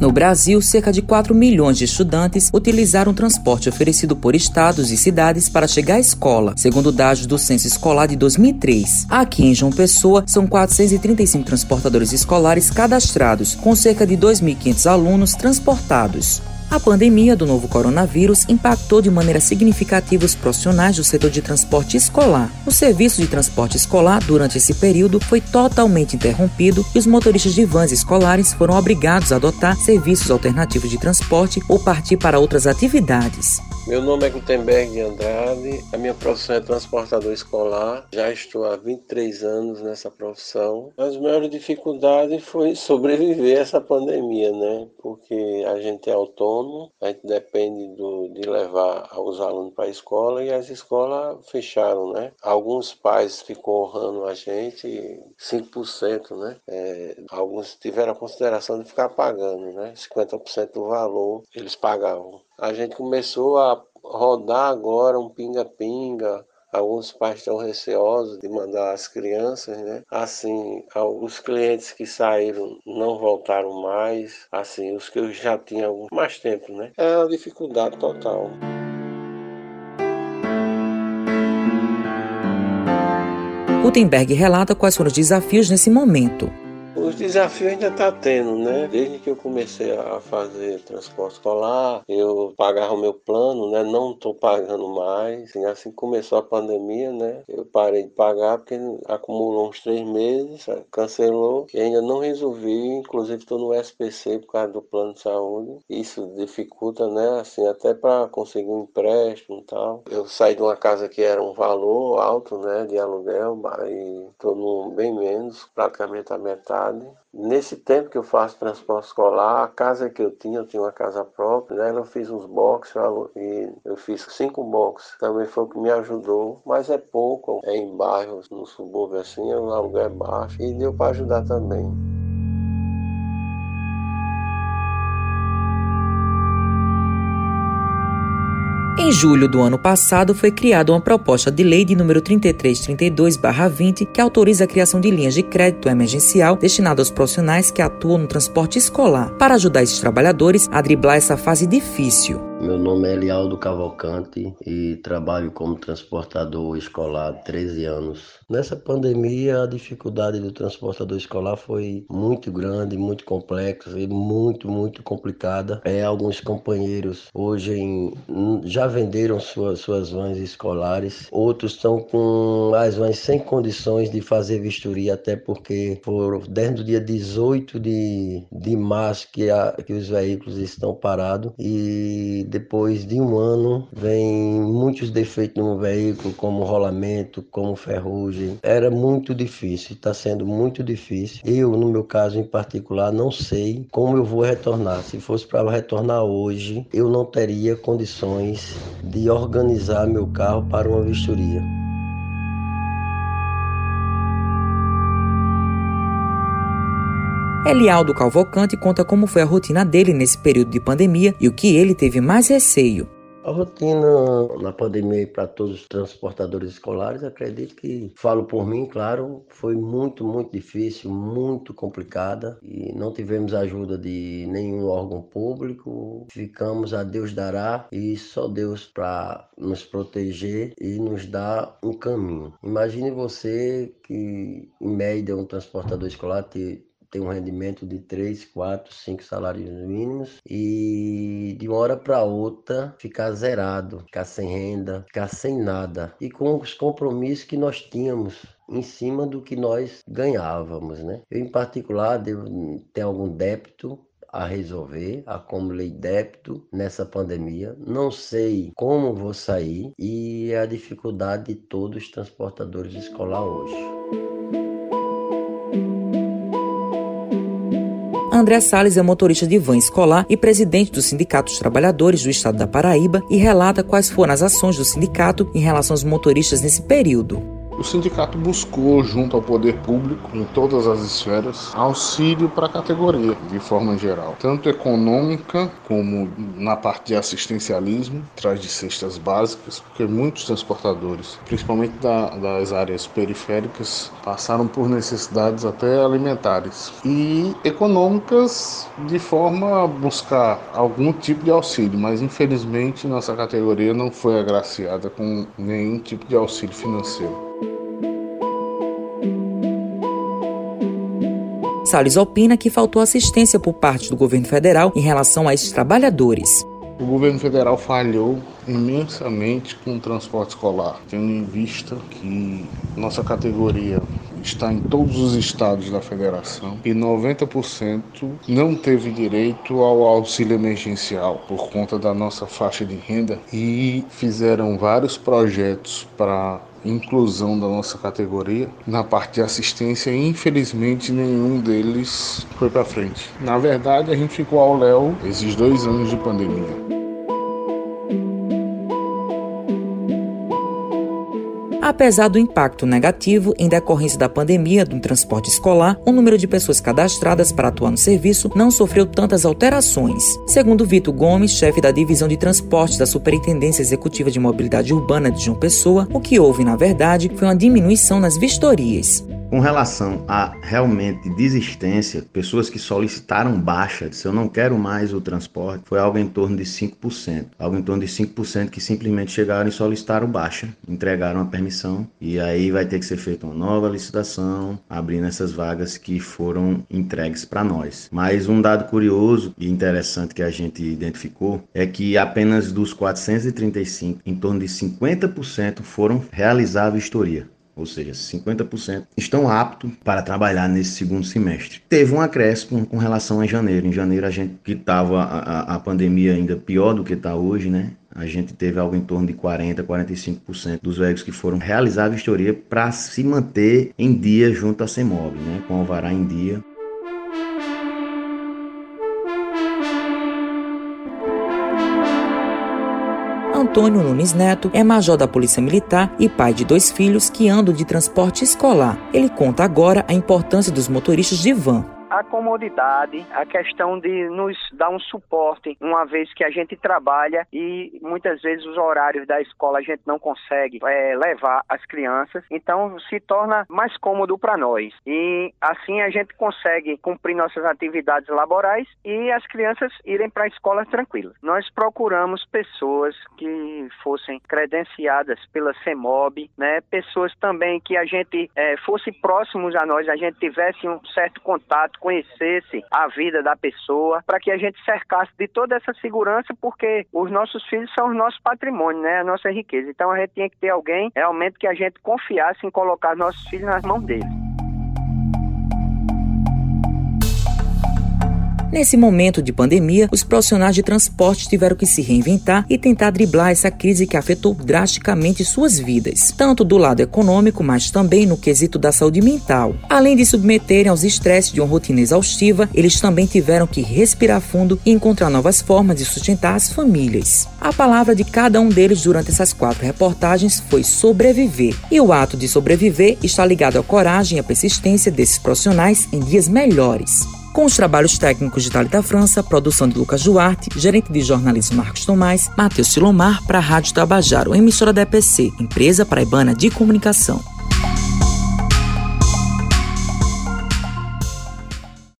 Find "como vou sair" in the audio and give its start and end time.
258.76-259.92